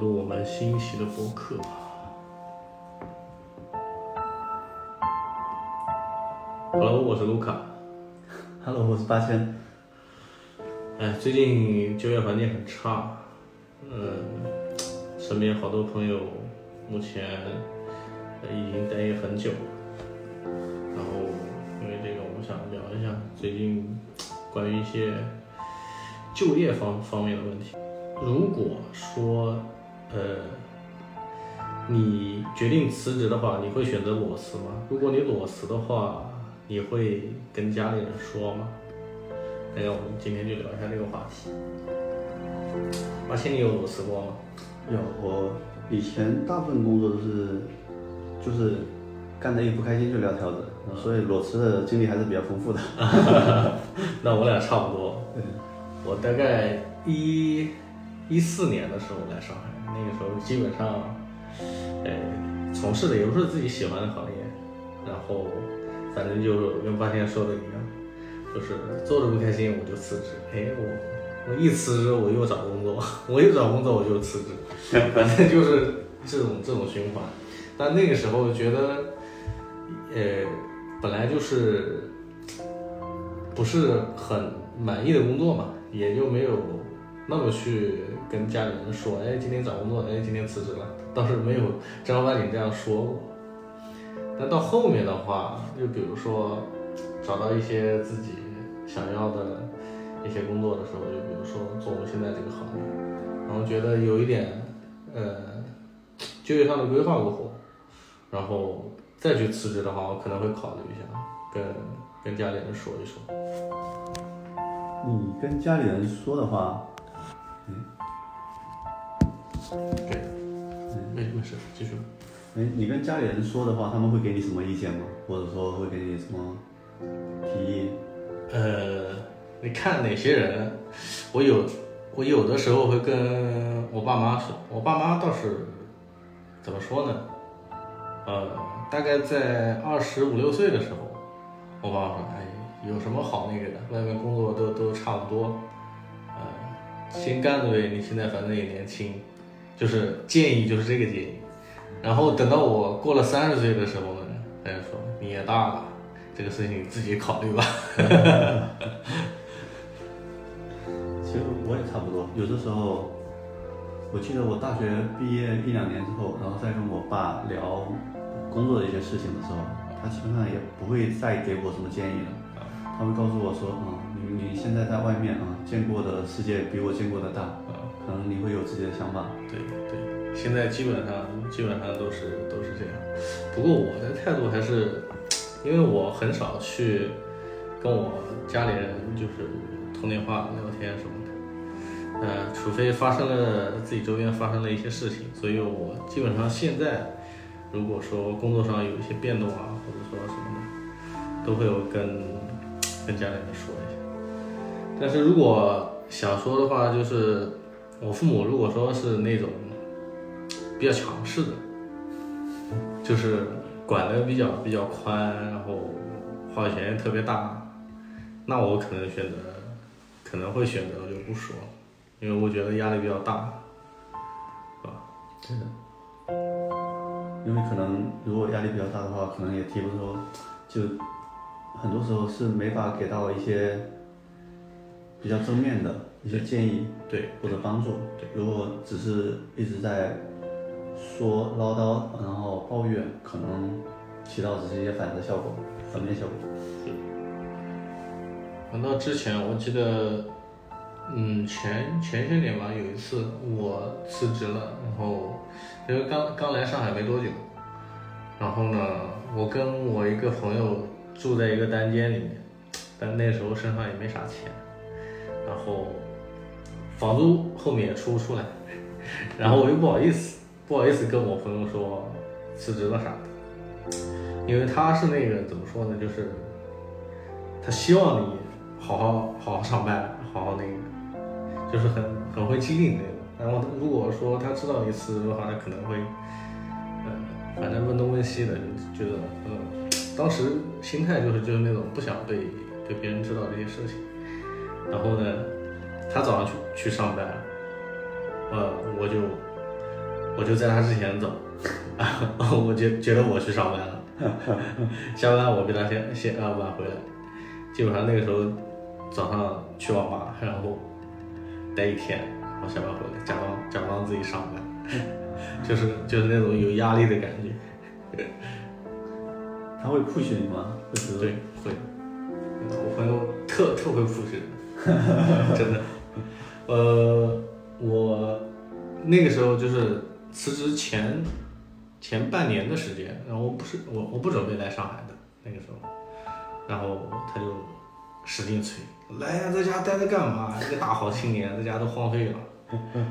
[0.00, 1.56] 录我们新一期的播客。
[6.72, 7.60] Hello，我是卢卡。
[8.64, 9.54] Hello，我是八千。
[10.98, 13.14] 哎，最近就业环境很差，
[13.84, 14.24] 嗯，
[15.18, 16.18] 身边好多朋友
[16.88, 17.22] 目前
[18.40, 19.56] 呃已经待业很久了。
[20.96, 21.12] 然后
[21.82, 24.00] 因为这个，我想聊一下最近
[24.50, 25.12] 关于一些
[26.32, 27.76] 就业方方面的问题。
[28.22, 29.56] 如果说
[30.14, 30.20] 呃
[31.88, 34.64] 你决定辞职的话，你会选择裸辞吗？
[34.88, 36.30] 如果你裸辞的话，
[36.68, 38.68] 你会跟家里人说吗？
[39.74, 41.50] 那我们今天就聊一下这个话题。
[43.28, 44.26] 八千，你有裸辞过吗？
[44.90, 45.52] 有，我
[45.90, 47.60] 以前大部分工作都是，
[48.44, 48.74] 就是
[49.40, 50.64] 干的一不开心就撂挑子，
[50.96, 52.80] 所以裸辞的经历还是比较丰富的。
[54.22, 55.22] 那我俩差不多。
[55.34, 55.42] 对，
[56.04, 57.70] 我大概一
[58.28, 59.62] 一四年的时候来上海，
[59.94, 61.16] 那个时候基本上，
[62.04, 64.36] 呃，从事的也不是自己喜欢的行业，
[65.06, 65.46] 然后
[66.14, 67.74] 反正就跟半天说的一样，
[68.54, 70.26] 就是做着不开心我就辞职。
[70.52, 74.48] 哎，我我一辞职我又找工作， 我一找工作我就辞职，
[75.14, 77.22] 反正就是这种这种循环。
[77.78, 79.14] 但那个时候觉得，
[80.14, 80.20] 呃，
[81.00, 82.10] 本来就是
[83.54, 86.50] 不是很满意的工作嘛，也就没有
[87.30, 91.60] 那么去跟家里人说，哎，今天找工作，哎，今天辞职了，倒是没有
[92.02, 93.18] 正儿八经这样说过。
[94.36, 96.58] 但到后面的话，就比如说
[97.22, 98.32] 找到一些自己
[98.84, 99.62] 想要的
[100.26, 102.82] 一些工作的时候，就比如说做我们现在这个行业，
[103.46, 104.60] 然后觉得有一点
[105.14, 105.62] 呃
[106.42, 107.52] 就业上的规划过后，
[108.32, 111.06] 然后再去辞职的话，我可能会考虑一下，
[111.54, 111.62] 跟
[112.24, 113.22] 跟家里人说一说。
[115.06, 116.86] 你跟家里人说的话，
[119.70, 120.20] 对，
[121.14, 121.92] 没没事，继续。
[122.56, 125.04] 哎，你跟家里人说的话，他们会给你什么意见吗？
[125.28, 126.56] 或者说会给你什么
[127.42, 127.90] 提议？
[128.52, 129.14] 呃，
[129.62, 130.72] 你看哪些人？
[131.32, 131.64] 我有，
[132.16, 135.66] 我有的时候会跟我爸妈说，我爸妈倒是
[136.60, 137.14] 怎么说呢？
[138.26, 138.50] 呃，
[138.90, 140.96] 大概在二十五六岁的时候，
[141.80, 142.44] 我爸妈说，哎，
[142.88, 143.78] 有什么好那个的？
[143.92, 145.60] 外面工作都都差不多，
[146.28, 146.42] 呃，
[147.08, 147.90] 先干着呗。
[147.94, 149.14] 你现在反正也年轻，
[149.80, 151.36] 就是建议就是这个建议。
[152.02, 154.26] 然后等到我过了三十岁的时候呢，
[154.62, 155.84] 大家说你也大了，
[156.36, 157.64] 这个事情你自己考虑吧。
[161.24, 163.10] 其实我也差不多，有的时候，
[164.12, 164.84] 我记得我大学
[165.18, 167.88] 毕业一两年之后，然后再跟我爸聊
[168.52, 169.56] 工作的一些事情的时候，
[170.02, 172.28] 他基本上也不会再给我什么建议了。
[172.98, 177.48] 他会告诉我说，嗯，你你现在在外面啊、见过的世界比我见过的大，
[178.10, 179.26] 可能你会有自己的想法。
[179.48, 182.94] 对对，现在基本上基本上都是都是这样。
[183.54, 185.04] 不过我的态度还是，
[185.64, 187.08] 因为我很少去
[187.80, 189.48] 跟我家里人就是
[189.98, 191.10] 通电话聊天什么
[192.20, 197.14] 的，呃，除非发生了自己周边发生了一些事情，所以我基本上现在
[197.70, 202.24] 如果说工作上有一些变动啊，或者说什么的，都会有跟
[203.06, 203.96] 跟家里人说一下。
[205.00, 207.48] 但是如果想说的话，就是
[208.02, 209.50] 我父母如果说是那种
[210.78, 211.52] 比较强势的，
[213.02, 213.46] 就是
[213.86, 215.90] 管的比较比较宽，然后
[216.54, 217.60] 话语权也特别大，
[218.46, 219.36] 那我可能选择
[220.24, 221.54] 可能会选择就不说，
[222.20, 223.52] 因为我觉得压力比较大，
[224.80, 224.94] 是吧？
[225.42, 225.66] 是的，
[227.46, 230.16] 因为可能如果压力比较大的话，可能也提不出，
[230.68, 230.80] 就
[231.76, 233.78] 很多时候是没法给到一些
[235.22, 237.90] 比较正面的一些建议对或者帮助。
[238.18, 240.16] 对如果只是一直在
[240.96, 243.80] 说唠叨，然后抱怨，可能
[244.24, 245.54] 起到只是一些反的效果，
[245.92, 246.34] 反面效果。
[248.72, 250.24] 讲到之前，我记得，
[251.12, 253.24] 嗯，前前些年吧，有一次
[253.56, 255.40] 我辞职了，然后
[255.88, 257.24] 因为刚刚来上海没多久，
[258.38, 258.78] 然后呢，
[259.36, 262.30] 我跟我一个朋友住在一个单间里面，
[262.98, 264.52] 但那时候身上也没啥钱，
[265.48, 265.88] 然后
[267.00, 268.44] 房租后面也出不出来，
[269.38, 272.06] 然后我又不好意思，不好意思跟我朋友说
[272.54, 273.96] 辞职了啥的，
[274.46, 276.30] 因为他是那个怎么说呢，就是
[277.64, 278.26] 他希望你
[278.78, 282.04] 好好好好上班，好好那个，就是很
[282.34, 283.06] 很会激励那种。
[283.38, 287.10] 然后如果说他知道你辞职的话，他可能会，呃，
[287.58, 288.52] 反正问东问西的，
[288.92, 289.16] 就觉得，
[289.46, 290.52] 嗯，当时
[290.82, 292.36] 心态就是就是那种不想被
[292.86, 293.96] 被别人知道这些事情。
[294.90, 295.32] 然后呢，
[296.12, 297.24] 他早上去去上班，
[298.50, 299.18] 呃，我就
[300.36, 301.32] 我就在他之前走，
[302.38, 304.02] 我觉觉得我去上班了，
[305.16, 306.90] 下班我比他先先啊晚回来，
[307.72, 308.44] 基本上那个时候
[309.10, 310.78] 早上去网吧，然后
[311.76, 314.62] 待一天，然后下班回来假装假装自己上班，
[315.62, 317.50] 就是就是那种有压力的感觉。
[319.82, 320.76] 他会 push 你吗？
[320.92, 321.30] 就是对，
[321.64, 321.70] 会。
[322.68, 324.42] 我朋友特特会 push 人，
[325.56, 325.80] 真的。
[326.70, 327.42] 呃，
[327.80, 328.40] 我
[329.04, 330.00] 那个时候就是
[330.30, 331.20] 辞职前
[332.00, 335.88] 前半年的时间，然后我不是我我不准备来上海的那个时候，
[336.68, 337.46] 然后他就
[338.24, 338.84] 使劲催，
[339.18, 340.56] 来呀，在家待着干嘛？
[340.60, 342.38] 一个大好青年，在家都荒废了，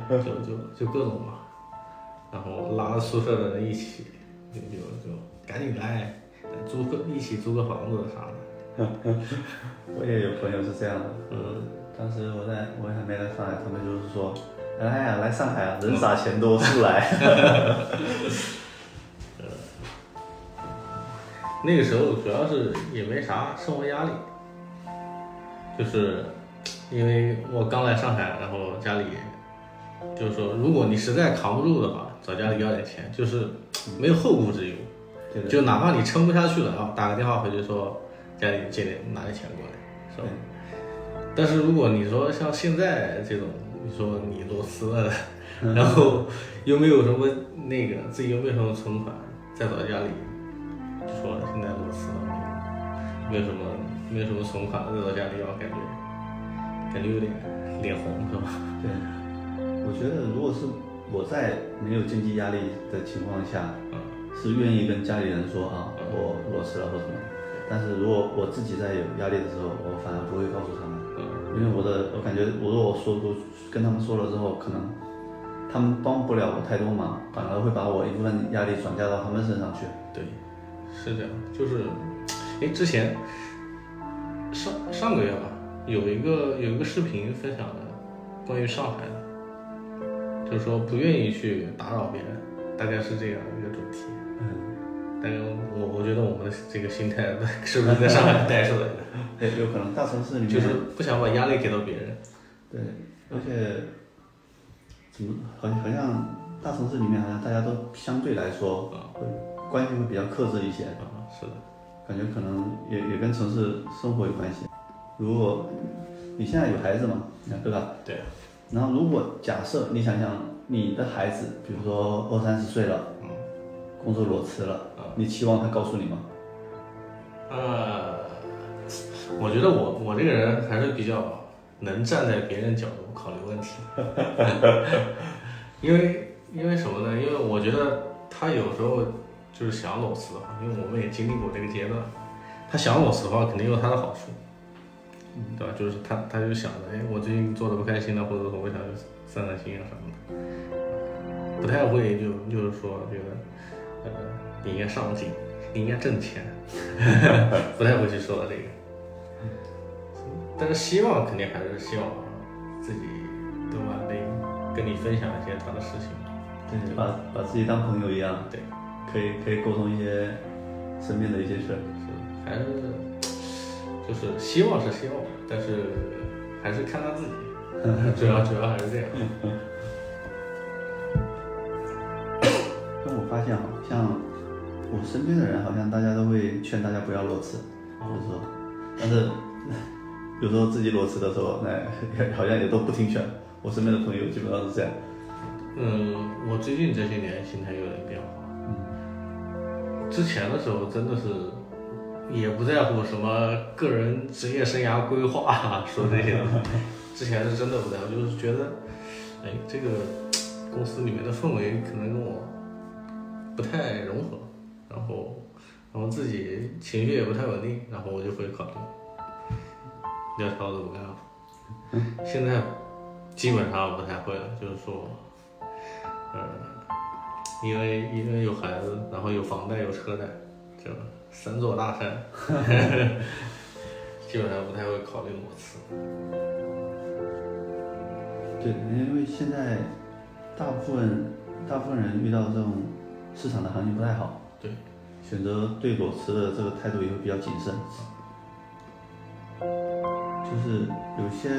[0.10, 1.40] 就就就各种嘛，
[2.32, 4.06] 然后拉着宿舍的人一起，
[4.54, 5.14] 就就就
[5.46, 6.16] 赶紧来。
[6.68, 8.26] 租个一起租个房子啥
[8.76, 8.90] 的，
[9.96, 11.06] 我也有朋友是这样的。
[11.30, 11.62] 嗯，
[12.00, 14.34] 当时我在我还没来上海，他们就是说，
[14.80, 17.06] 来呀，来上海啊，人傻钱多，速 来。
[21.66, 24.12] 那个时候主要是也没啥生活压力，
[25.78, 26.24] 就是
[26.90, 29.04] 因为我刚来上海，然后家里
[30.18, 33.46] 就是说，如果你实在扛不住的话，找家里要点钱，就是
[33.98, 34.76] 没有后顾之忧。
[35.50, 38.02] 就哪怕你撑不下去了啊，打个电话回去说
[38.40, 39.74] 家里借点拿点钱过来，
[40.16, 40.28] 是吧？
[41.36, 43.48] 但是如果你说像现在这种，
[43.86, 45.12] 你说你裸辞了，
[45.76, 46.26] 然后
[46.66, 47.28] 又没有什么
[47.68, 49.16] 那个自己又没有什么存款，
[49.56, 50.10] 再找家里
[51.02, 53.66] 就说现在裸辞了，没有什么
[54.12, 55.78] 没有什么存款，再找家里要，感觉
[56.94, 57.32] 感觉有点
[57.82, 58.52] 脸红，是吧？
[58.82, 58.90] 对，
[59.88, 60.66] 我觉得如果是
[61.12, 62.58] 我在没有经济压力
[62.92, 63.98] 的情况下，嗯。
[64.42, 67.12] 是愿意跟家里人说啊，我裸辞了或什么，
[67.70, 70.96] 但是如果我自己在有压力的时候，我反而不会告诉他们，
[71.56, 73.36] 因为我的我感觉，我如果我说都
[73.72, 74.82] 跟他们说了之后，可能
[75.72, 79.86] 他们帮不了我太多忙，反而会把我一部分压力转嫁到他们身上去。
[80.14, 80.24] 对，
[80.94, 81.84] 是这样，就是，
[82.62, 83.16] 哎，之前
[84.52, 85.50] 上上个月吧，
[85.86, 87.76] 有一个有一个视频分享的
[88.46, 92.30] 关于上海的，就是说不愿意去打扰别人，
[92.78, 94.04] 大概是这样一个主题。
[95.22, 95.42] 但是
[95.76, 97.36] 我我觉得我们的这个心态
[97.66, 98.96] 是不是在上海带出来的？
[99.38, 102.18] 对，有可能大城市里面就是不想把压力给到别人。
[102.72, 102.80] 对，
[103.30, 103.84] 而且
[105.12, 109.26] 怎么好像好像大城市里面好像大家都相对来说会
[109.70, 110.86] 关系会比较克制一些。
[110.86, 111.52] 啊，是的，
[112.08, 114.68] 感觉可能也也跟城市生活有关系。
[115.18, 115.70] 如果
[116.38, 117.24] 你现在有孩子嘛，
[117.64, 117.92] 对吧？
[118.06, 118.18] 对。
[118.72, 120.32] 然后如果假设你想想
[120.68, 123.08] 你的孩子，比如说二三十岁了。
[123.22, 123.30] 嗯
[124.02, 126.18] 工作裸辞了，你期望他告诉你吗？
[127.52, 128.20] 呃，
[129.40, 131.44] 我觉得我我这个人还是比较
[131.80, 133.76] 能站在别人角度考虑问题，
[135.82, 137.20] 因为因为什么呢？
[137.20, 139.04] 因为我觉得他有时候
[139.52, 142.00] 就是想裸辞的话，因为我们也经历过这个阶段，
[142.70, 144.32] 他想裸辞的话肯定有他的好处，
[145.58, 145.74] 对吧？
[145.78, 148.78] 就是他他就想着，哎，我最近做的不开心了，或者说我想
[149.26, 153.36] 散散心啊什么的，不太会就就是说觉得。
[154.02, 154.10] 呃，
[154.64, 155.30] 你应该上进，
[155.74, 156.44] 你应该挣钱，
[157.78, 158.64] 不太会去说到这个。
[160.58, 162.06] 但是希望肯定还是希望
[162.82, 163.00] 自己
[163.72, 163.96] 对吧？
[164.10, 166.10] 能跟你分享一些他的事情，
[166.70, 168.60] 对，把把自己当朋友一样，对，
[169.12, 170.28] 可以可以沟通一些
[171.02, 172.66] 身边的一些事儿，是还是
[174.08, 175.16] 就是希望是希望，
[175.50, 175.94] 但是
[176.62, 177.32] 还是看他自己，
[178.20, 179.08] 主要主要还是这样。
[184.92, 187.58] 我身边的人，好像大家都会劝大家不要裸辞，
[188.00, 188.42] 就是说，
[189.00, 189.30] 但是
[190.42, 191.70] 有时候自己裸辞的时候，那
[192.36, 193.22] 好像也都不听劝。
[193.62, 194.92] 我身边的朋友基本上是这样。
[195.78, 196.16] 嗯，
[196.50, 198.28] 我最近这些年心态有点变化。
[198.68, 201.28] 嗯，之前的时候真的是
[202.34, 206.40] 也不在乎什么个人职业生涯规划， 说这些。
[207.16, 208.72] 之前是真的不在乎，就是觉得，
[209.44, 209.90] 哎，这个
[210.72, 212.42] 公司里面的氛围可能跟我。
[213.58, 214.38] 不太融合，
[215.00, 215.42] 然后，
[215.94, 218.72] 然后自己情绪也不太稳定，然后我就会考虑
[220.38, 221.16] 撂挑子不干了。
[222.26, 222.62] 现在
[223.34, 225.10] 基本上不太会了，就是说，
[226.34, 226.50] 呃，
[227.64, 230.26] 因为因为有孩子，然后有房贷有车贷，
[230.84, 230.90] 这
[231.32, 232.22] 三座大山，
[234.28, 235.80] 基本上不太会考虑裸辞。
[238.62, 239.78] 对，因为现在
[240.58, 241.32] 大部分
[241.70, 242.74] 大部分人遇到这种。
[243.36, 244.72] 市场的行情不太好，对，
[245.30, 247.76] 选择对裸辞的这个态度也会比较谨慎。
[249.62, 250.88] 就是
[251.20, 251.50] 有些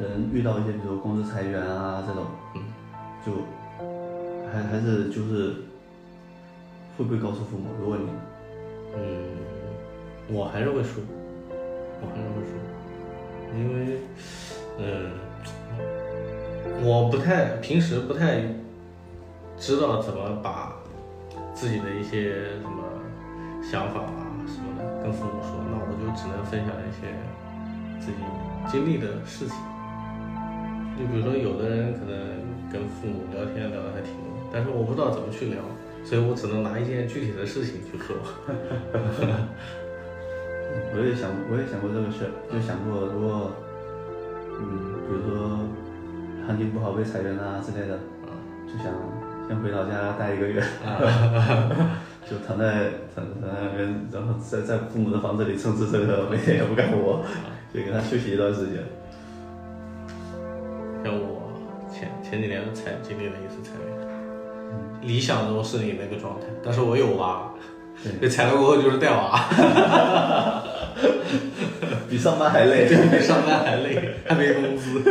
[0.00, 2.62] 人遇到一些，比如公司裁员啊这种，嗯，
[3.26, 3.32] 就
[4.50, 5.56] 还还是就是
[6.96, 7.68] 会不会告诉父母？
[7.78, 8.06] 如果你
[8.96, 9.28] 嗯，
[10.30, 11.02] 我还是会说，
[12.00, 12.56] 我还是会说，
[13.58, 14.00] 因为，
[14.78, 15.12] 嗯，
[16.82, 18.42] 我不太平时不太
[19.58, 20.76] 知道怎么把
[21.52, 22.82] 自己的一些什么
[23.70, 27.08] 想法啊什么的跟父母说，那我就只能分享一些
[27.98, 28.18] 自己
[28.70, 29.56] 经历的事情。
[30.96, 32.14] 就比如说，有的人可能
[32.70, 35.58] 跟父母聊天聊得还挺多，但是我不知道怎么去聊，
[36.04, 38.14] 所以我只能拿一件具体的事情去说。
[40.94, 43.50] 我也想，我也想过这个事儿，就想过如果，
[44.54, 45.58] 嗯，比如说
[46.46, 47.98] 行情不好被裁员啊之类的，
[48.66, 48.92] 就想
[49.48, 50.62] 先回老家待一个月，
[52.28, 57.22] 就躺在躺躺在那边，然后在在父母的房子里蹭吃蹭喝，每天也不干活，
[57.72, 58.82] 就给他休息一段时间。
[61.04, 61.52] 像我
[61.92, 64.08] 前前几年才经历了一次裁员，
[65.02, 67.52] 理想中是你那个状态，但是我有娃，
[68.18, 69.38] 被裁了过后就是带娃，
[72.08, 75.02] 比上班还累， 比上班还累，还没工资。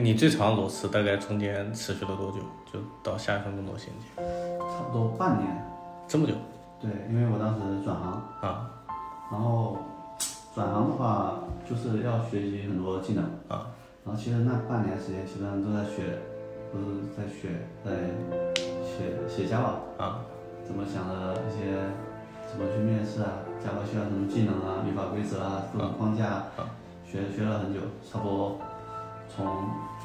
[0.00, 2.38] 你最长裸辞大概中间持续了多久？
[2.72, 4.22] 就到下一份工作衔接？
[4.58, 5.48] 差不多半年。
[6.08, 6.32] 这么久？
[6.80, 8.70] 对，因为我当时转行啊，
[9.30, 9.76] 然后
[10.54, 11.38] 转行的话
[11.68, 13.68] 就是要学习很多技能啊，
[14.04, 16.18] 然后其实那半年时间基本上都在学，
[16.72, 17.90] 都是在学，在
[18.82, 20.24] 写写 Java 啊，
[20.64, 21.76] 怎么想的一些，
[22.48, 23.28] 怎么去面试啊
[23.60, 26.26] ，Java 需要什么技能啊，语法规则啊，各种框架，
[26.56, 26.70] 啊
[27.04, 27.80] 学学了很久，
[28.10, 28.58] 差不多
[29.28, 29.46] 从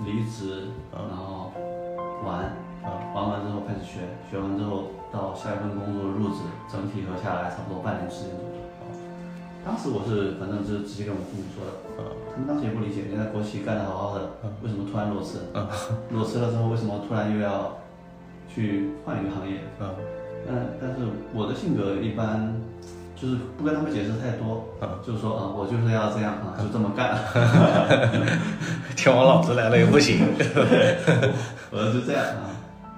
[0.03, 1.51] 离职然后
[2.25, 2.51] 玩，
[3.13, 8.55] 玩完之后开始学，学完之后到下一份工作入职，整体合下来差不多半年时间左右。
[9.63, 11.71] 当时我是反正是直接跟我父母说的，
[12.29, 14.29] 他们当时也不理解，人家国企干得好好的，
[14.61, 15.41] 为什么突然裸辞？
[16.11, 17.77] 裸辞了之后为什么突然又要
[18.47, 19.61] 去换一个行业？
[20.47, 20.97] 嗯，但是
[21.33, 22.53] 我的性格一般
[23.15, 24.67] 就是不跟他们解释太多，
[25.05, 27.17] 就是说啊，我就是要这样啊，就这么干。
[28.95, 30.27] 天王老子来了也不行。
[31.71, 32.51] 我就这样啊。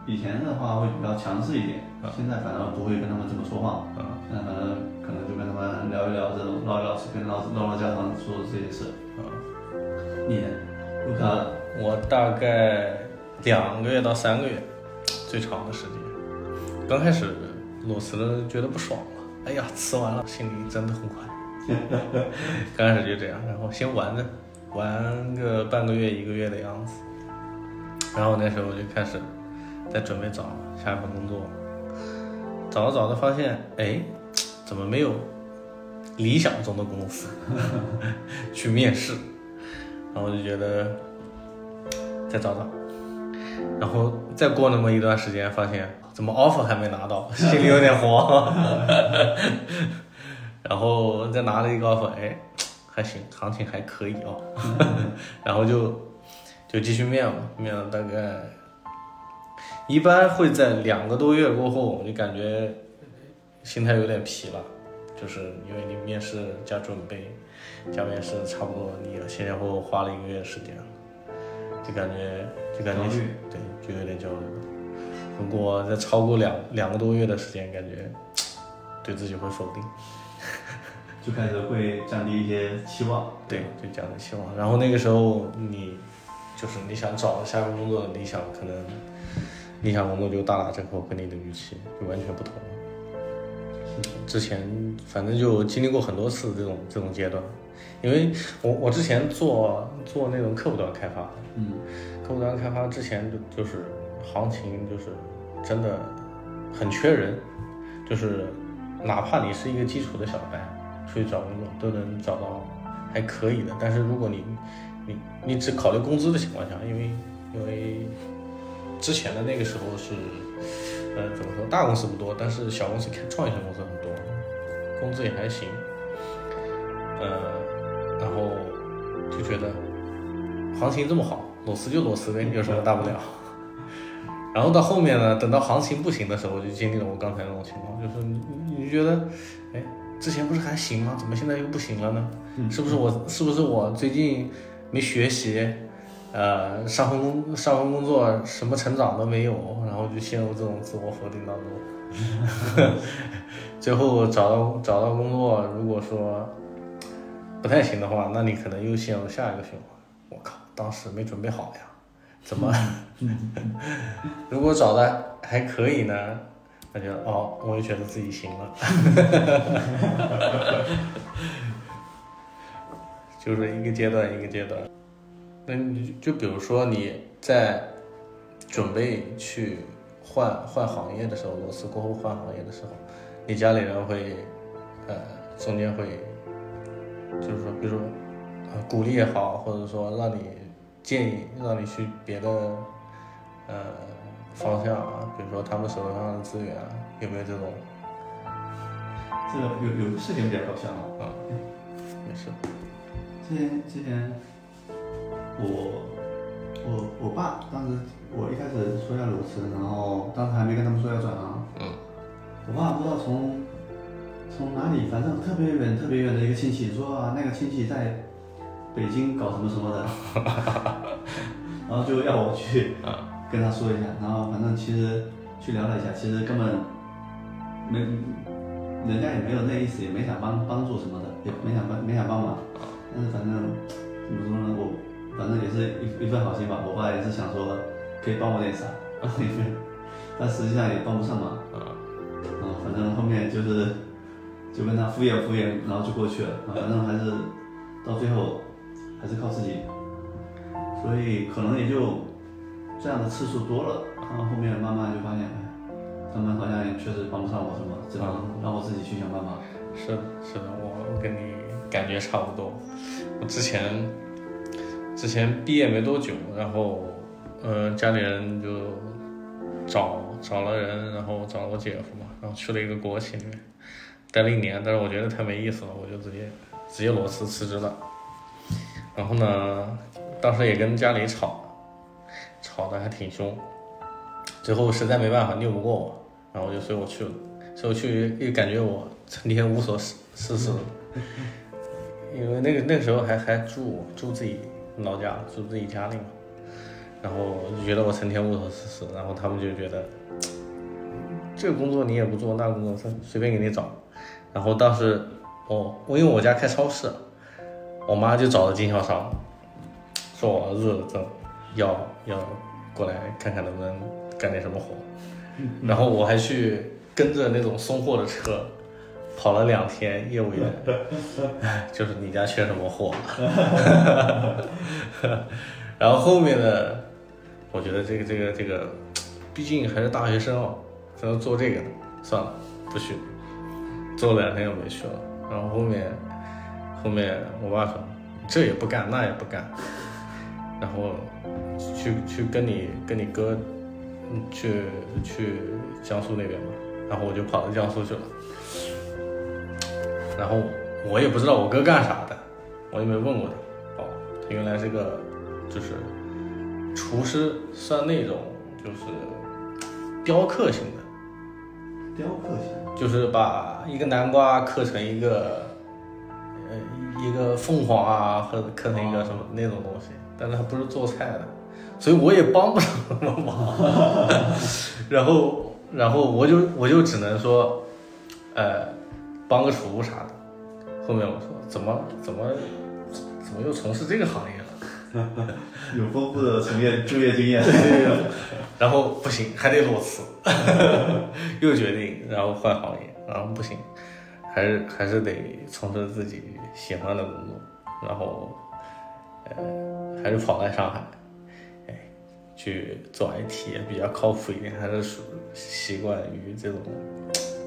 [0.08, 1.84] 以前的话会比较强势一点，
[2.16, 3.84] 现在反而不会跟他们这么说话。
[4.28, 4.64] 现在反正
[5.04, 8.92] 可能就跟他们聊一聊这种唠一唠跟唠唠唠家常说这些事。
[9.18, 9.22] 啊
[10.28, 10.48] 你呢？
[11.08, 11.14] 我
[11.80, 12.98] 我大概
[13.44, 14.64] 两个月到三个月，
[15.30, 15.92] 最长的时间。
[16.88, 17.36] 刚开始
[17.86, 19.17] 裸辞了，觉得不爽了。
[19.48, 21.24] 哎呀，吃完了心里真的很快。
[22.76, 24.26] 刚开始就这样，然后先玩着，
[24.74, 26.96] 玩个半个月一个月的样子。
[28.14, 29.18] 然后那时候就开始
[29.90, 31.42] 在准备找下一份工作，
[32.70, 34.02] 找着找着发现，哎，
[34.66, 35.14] 怎么没有
[36.18, 37.30] 理想中的公司？
[38.54, 39.14] 去面试，
[40.14, 40.94] 然后就觉得
[42.28, 42.68] 再找找，
[43.80, 48.54] 然后再过那么一段时间，发现怎么 offer 还没拿到， 心里有点慌。
[50.64, 52.38] 然后再拿了一个 offer，哎，
[52.92, 54.42] 还行，行情还可以哦。
[55.46, 55.92] 然后就
[56.68, 58.42] 就继续面嘛，面了大概，
[59.88, 62.74] 一般会在两个多月过后，我就感觉
[63.64, 64.60] 心态有点疲了，
[65.20, 67.34] 就是因为你面试加准备
[67.92, 70.76] 加面试，差不多你前前后后花了一个月时间，
[71.88, 72.46] 就感觉
[72.78, 73.04] 就感觉
[73.50, 74.52] 对，就有点焦虑了。
[75.40, 78.10] 如果再超过两两个多月的时间，感觉
[79.04, 79.84] 对自己会否定。
[81.26, 84.56] 就开始会降低一些期望，对，就降低期望。
[84.56, 85.98] 然后那个时候，你
[86.56, 88.74] 就是你想找下一份工作的理想，可能
[89.82, 92.54] 理想工作就大打折扣，跟你的预期就完全不同。
[94.26, 94.62] 之前
[95.06, 97.44] 反正就经历过很多次这种这种阶段，
[98.02, 98.32] 因为
[98.62, 101.74] 我我之前做做那种客户端开发，嗯，
[102.28, 103.86] 客户端开发之前就就是
[104.22, 105.06] 行情就是
[105.64, 105.98] 真的
[106.74, 107.40] 很缺人，
[108.10, 108.48] 就是
[109.04, 110.60] 哪怕你是一个基础的小白。
[111.08, 112.68] 出去找工作都能找到
[113.14, 114.44] 还可以的，但是如果你
[115.06, 117.10] 你你只考虑工资的情况下，因为
[117.54, 118.06] 因为
[119.00, 120.14] 之前的那个时候是
[121.16, 124.12] 呃怎么说大公司不多，但是小公司开创业型公司很多，
[125.00, 125.70] 工资也还行，
[127.22, 127.54] 呃
[128.20, 128.52] 然后
[129.32, 129.72] 就觉得
[130.78, 133.16] 行情这么好，裸辞就裸辞呗，有什么大不了。
[134.56, 138.42] 然后到后面呢，等到行情不行的时候，就经历了我刚才那种情况，就是你
[138.80, 139.28] 你觉得
[139.74, 139.84] 哎。
[140.20, 141.16] 之前不是还行吗？
[141.16, 142.28] 怎么现在又不行了呢？
[142.72, 144.50] 是不是我是不是我最近
[144.90, 145.72] 没学习？
[146.34, 149.54] 呃，上份工上份工作什么成长都没有，
[149.86, 152.92] 然后就陷入这种自我否定当中。
[153.80, 156.50] 最后找到找到工作，如果说
[157.62, 159.82] 不太行的话，那你可能又陷入下一个循环。
[160.30, 161.82] 我靠，当时没准备好呀，
[162.44, 162.72] 怎么？
[164.48, 166.40] 如果找的还可以呢，
[166.94, 168.76] 那就哦，我也觉得自己行了。
[173.44, 174.80] 就是一个阶段一个阶段。
[175.66, 177.82] 那你就比如说你在
[178.68, 179.80] 准备去
[180.24, 182.90] 换换行业的时候，螺丝过后换行业的时候，
[183.48, 184.36] 你家里人会
[185.08, 185.16] 呃
[185.58, 186.20] 中间会
[187.42, 188.00] 就是说，比如说
[188.72, 190.44] 呃鼓励也好，或者说让你
[191.08, 192.50] 建议让你去别的
[193.68, 193.76] 呃
[194.54, 196.84] 方向啊，比如说他们手头上的资源啊，
[197.22, 197.72] 有没有这种？
[199.54, 201.32] 这个有有个事情比较搞笑啊，啊？
[202.28, 202.52] 没事，
[203.48, 204.34] 之前之前
[205.60, 206.04] 我
[206.84, 207.98] 我我爸当时
[208.36, 211.88] 我一开始说要裸辞，然后当时还没跟他们说要转行，嗯。
[212.68, 213.62] 我爸不知道从
[214.52, 218.27] 从哪里，反正特别远特别远的一个亲戚说啊，那个亲戚在
[218.98, 220.04] 北京搞什么什么的，
[221.88, 225.26] 然后就要我去啊跟他说一下，然后反正其实
[225.62, 226.68] 去聊了一下，其实根本
[227.92, 228.00] 没
[229.08, 232.58] 人家也没有那意思，也没想帮帮助什么的，也没想帮没想帮忙，
[233.14, 234.90] 但是反正怎么说呢，我
[235.38, 237.78] 反正也是一一份好心吧，我爸也是想说
[238.26, 238.86] 可以帮我点啥，
[240.40, 241.52] 但实际上也帮不上忙。
[241.72, 241.94] 啊
[242.62, 243.94] 啊，反正后面就是
[244.74, 246.50] 就跟他敷衍敷衍，然后就过去了。
[246.68, 247.32] 啊，反正还是
[248.06, 248.62] 到最后
[249.22, 249.78] 还是靠自己，
[251.02, 252.20] 所以可能也就
[253.02, 258.28] 这样的次数多了，然后后面慢慢就发现，哎，他们好像也确实帮不上我什么，只能
[258.62, 259.58] 让我自己去想办法。
[259.96, 261.38] 是的，是的，我我跟你
[261.90, 262.72] 感觉差不多。
[263.42, 263.82] 我之前
[265.16, 267.04] 之前毕业没多久，然后
[267.64, 268.70] 呃家里人就
[269.88, 273.60] 找找了人，然后找了我姐夫嘛，然后去了一个国企里面
[274.32, 276.50] 待了一年，但是我觉得太没意思了，我就直接
[276.88, 277.96] 直接裸辞辞职了。
[279.18, 279.98] 然后呢，
[280.40, 281.66] 当时也跟家里吵，
[282.62, 283.58] 吵得还挺凶，
[284.62, 287.32] 最后实在没办法拗不过我，然后我就随我去了。
[287.76, 290.72] 所以我去又感觉我成天无所事事，
[292.36, 294.60] 因为那个那时候还还住住自己
[294.98, 296.24] 老家，住自己家里嘛，
[297.24, 297.38] 然后
[297.76, 300.04] 就觉得我成天无所事事，然后他们就觉得
[301.56, 303.92] 这个工作你也不做，那工作随随便给你找，
[304.54, 305.20] 然后当时
[305.68, 307.12] 我我因为我家开超市，
[308.08, 309.30] 我妈就找了经销商，
[310.40, 311.20] 说我儿子这
[311.76, 312.38] 要要
[312.94, 313.94] 过来看看能不能
[314.40, 314.96] 干点什么活，
[315.84, 318.66] 然后我还去跟着那种送货的车
[319.38, 320.64] 跑了两天业务员，
[321.62, 323.14] 哎就是你家缺什么货，
[326.00, 326.96] 然后后面呢，
[327.72, 328.88] 我觉得这个这个这个，
[329.54, 330.76] 毕竟还是大学生哦，
[331.20, 331.86] 只能做这个的，
[332.24, 332.54] 算了，
[332.90, 333.16] 不去，
[334.18, 335.14] 做了两天又没去了，
[335.52, 336.12] 然后后面
[337.08, 337.94] 后面我爸说
[338.50, 339.66] 这也不干那也不干，
[340.82, 341.16] 然后
[341.96, 343.58] 去去跟你跟你哥
[344.30, 344.82] 嗯去
[345.24, 345.54] 去
[346.04, 346.68] 江苏那边嘛，
[347.10, 348.20] 然后我就跑到江苏去了，
[350.38, 350.58] 然后
[351.10, 352.38] 我也不知道我哥干啥的，
[352.92, 353.50] 我也没问过
[353.96, 354.08] 他，哦，
[354.44, 355.18] 他原来是个
[355.70, 355.94] 就是
[356.94, 358.36] 厨师，算那种
[358.84, 359.00] 就是
[360.26, 360.98] 雕刻型的。
[362.18, 365.67] 雕刻型，就是把一个南瓜刻成一个，呃，
[367.20, 371.48] 一个凤凰啊，或者刻成一个什么那种东西，但是它不是做菜的，
[372.00, 373.76] 所以我也帮不上什么忙。
[375.10, 377.84] 然后，然后我就我就只能说，
[378.54, 378.88] 呃，
[379.48, 380.30] 帮个厨啥的。
[381.08, 382.52] 后面我说怎么怎么
[383.44, 384.68] 怎么又从事这个行业了？
[385.98, 387.64] 有丰富的从业就业经验。
[388.78, 390.22] 然后不行，还得裸辞，
[391.62, 393.76] 又决定然后换行业，然后不行，
[394.58, 395.36] 还是还是得
[395.70, 396.42] 从事自己
[396.74, 397.62] 喜欢的工作，
[398.08, 398.58] 然后
[399.46, 401.00] 呃还是跑来上海，
[401.88, 401.94] 哎，
[402.56, 405.22] 去做 IT 也比较靠谱一点，还是属
[405.54, 406.80] 习惯于这种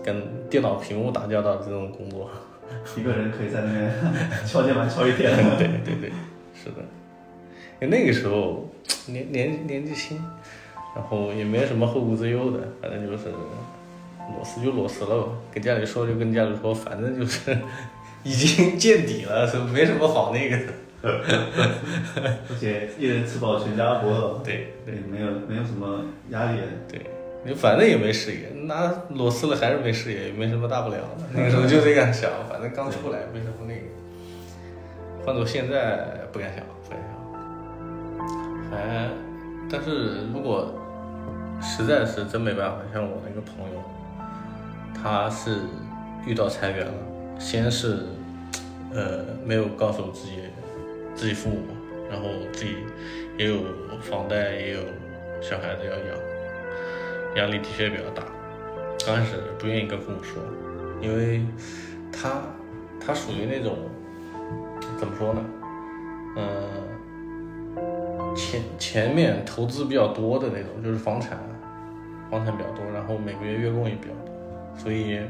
[0.05, 2.29] 跟电脑屏幕打交道的这种工作。
[2.98, 3.88] 一个人可以在那边
[4.44, 5.31] 敲键盘敲一天。
[5.57, 6.11] 对对对，
[6.53, 7.87] 是的。
[7.87, 8.68] 那个时候
[9.07, 10.20] 年年年纪轻，
[10.96, 13.29] 然后也没什么后顾之忧的，反正就是
[14.34, 17.56] 裸辞就裸辞了吧，跟家里说就跟家里说，反正就是
[18.22, 20.72] 已经见底了，是没什么好那个的。
[21.02, 26.58] 而且一人吃饱全家不饿，对对，没有没有什么压力。
[26.86, 27.00] 对，
[27.42, 31.24] 你反正也没事业，那裸辞了还是没事业，也没什么大不了的。
[31.32, 33.80] 那个时候就这样想，反正刚出来没什么那个。
[35.24, 37.10] 换做现在不敢想，不敢想。
[38.70, 39.08] 还，
[39.70, 40.74] 但是如果
[41.62, 43.82] 实在是真没办法，像我那个朋友，
[45.02, 45.60] 他是
[46.26, 46.92] 遇到裁员了，
[47.38, 48.00] 先是
[48.92, 50.40] 呃没有告诉自己
[51.14, 51.62] 自己父母，
[52.10, 52.76] 然后自己
[53.38, 53.62] 也有
[54.00, 54.80] 房贷，也有
[55.40, 56.04] 小孩子要养，
[57.36, 58.22] 压力的确比较大。
[59.06, 60.42] 刚开始不愿意跟父母说，
[61.00, 61.40] 因为
[62.12, 62.42] 他
[63.00, 63.78] 他属于那种
[64.98, 65.42] 怎么说呢？
[66.36, 66.44] 嗯、
[68.36, 71.38] 前前面投资比较多的那种，就是房产，
[72.30, 74.29] 房产比较多，然后每个月月供也比较多，
[74.76, 75.20] 所以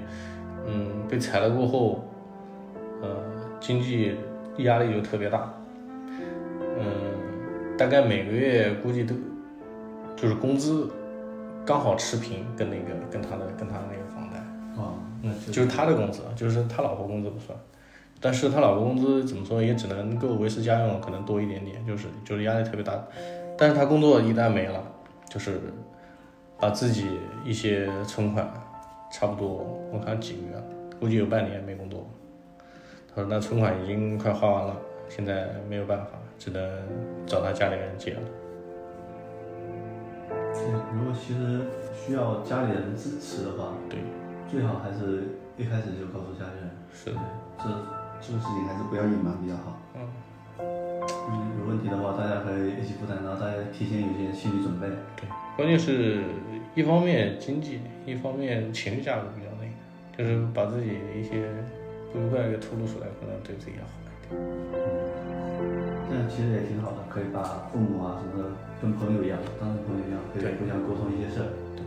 [0.66, 2.04] 嗯，被裁了过后，
[3.02, 3.16] 呃，
[3.60, 4.16] 经济
[4.58, 5.52] 压力就特别大。
[6.78, 9.14] 嗯，大概每个月估计都
[10.16, 10.88] 就是工资
[11.64, 14.38] 刚好持平，跟那个跟他的跟他的那个房贷，
[14.80, 17.58] 啊，嗯，就是他的工资，就是他老婆工资不算，
[18.20, 22.92] 但是他老婆工资怎么说也只能够维持家用，可能多一点点，就是就是压力特别大。
[23.58, 24.82] 但是他工作一旦没了，
[25.28, 25.60] 就是
[26.58, 27.06] 把自己
[27.44, 28.50] 一些存款，
[29.10, 30.62] 差不多我看几个月了，
[31.00, 32.06] 估计有半年没工作。
[33.12, 34.76] 他说那存款已经快花完了，
[35.08, 36.62] 现在没有办法，只能
[37.26, 38.20] 找他家里人借了。
[40.54, 40.62] 对，
[40.94, 43.98] 如果其实需要家里人支持的话，对，
[44.48, 45.24] 最好还是
[45.56, 46.70] 一开始就告诉家里人。
[46.92, 47.18] 是的，
[47.58, 47.64] 这
[48.20, 49.76] 这个事情还是不要隐瞒比较好。
[49.96, 50.06] 嗯，
[50.60, 54.86] 嗯，有问题的话，大家可以一起负担，然后大家提前有些心理准备。
[55.16, 55.26] 对，
[55.60, 56.22] 关键是
[56.74, 59.70] 一方面经济，一方面情绪价值比较那个，
[60.16, 61.44] 就是把自己的一些
[62.10, 64.40] 不愉快给吐露出来，可能对自己要好一点。
[64.40, 64.40] 嗯
[66.08, 68.48] 这样其实也挺好的，可以把父母啊什么的
[68.80, 71.52] 跟朋友一样，当成朋友一样，可以对互相沟通一些事儿。
[71.76, 71.84] 对，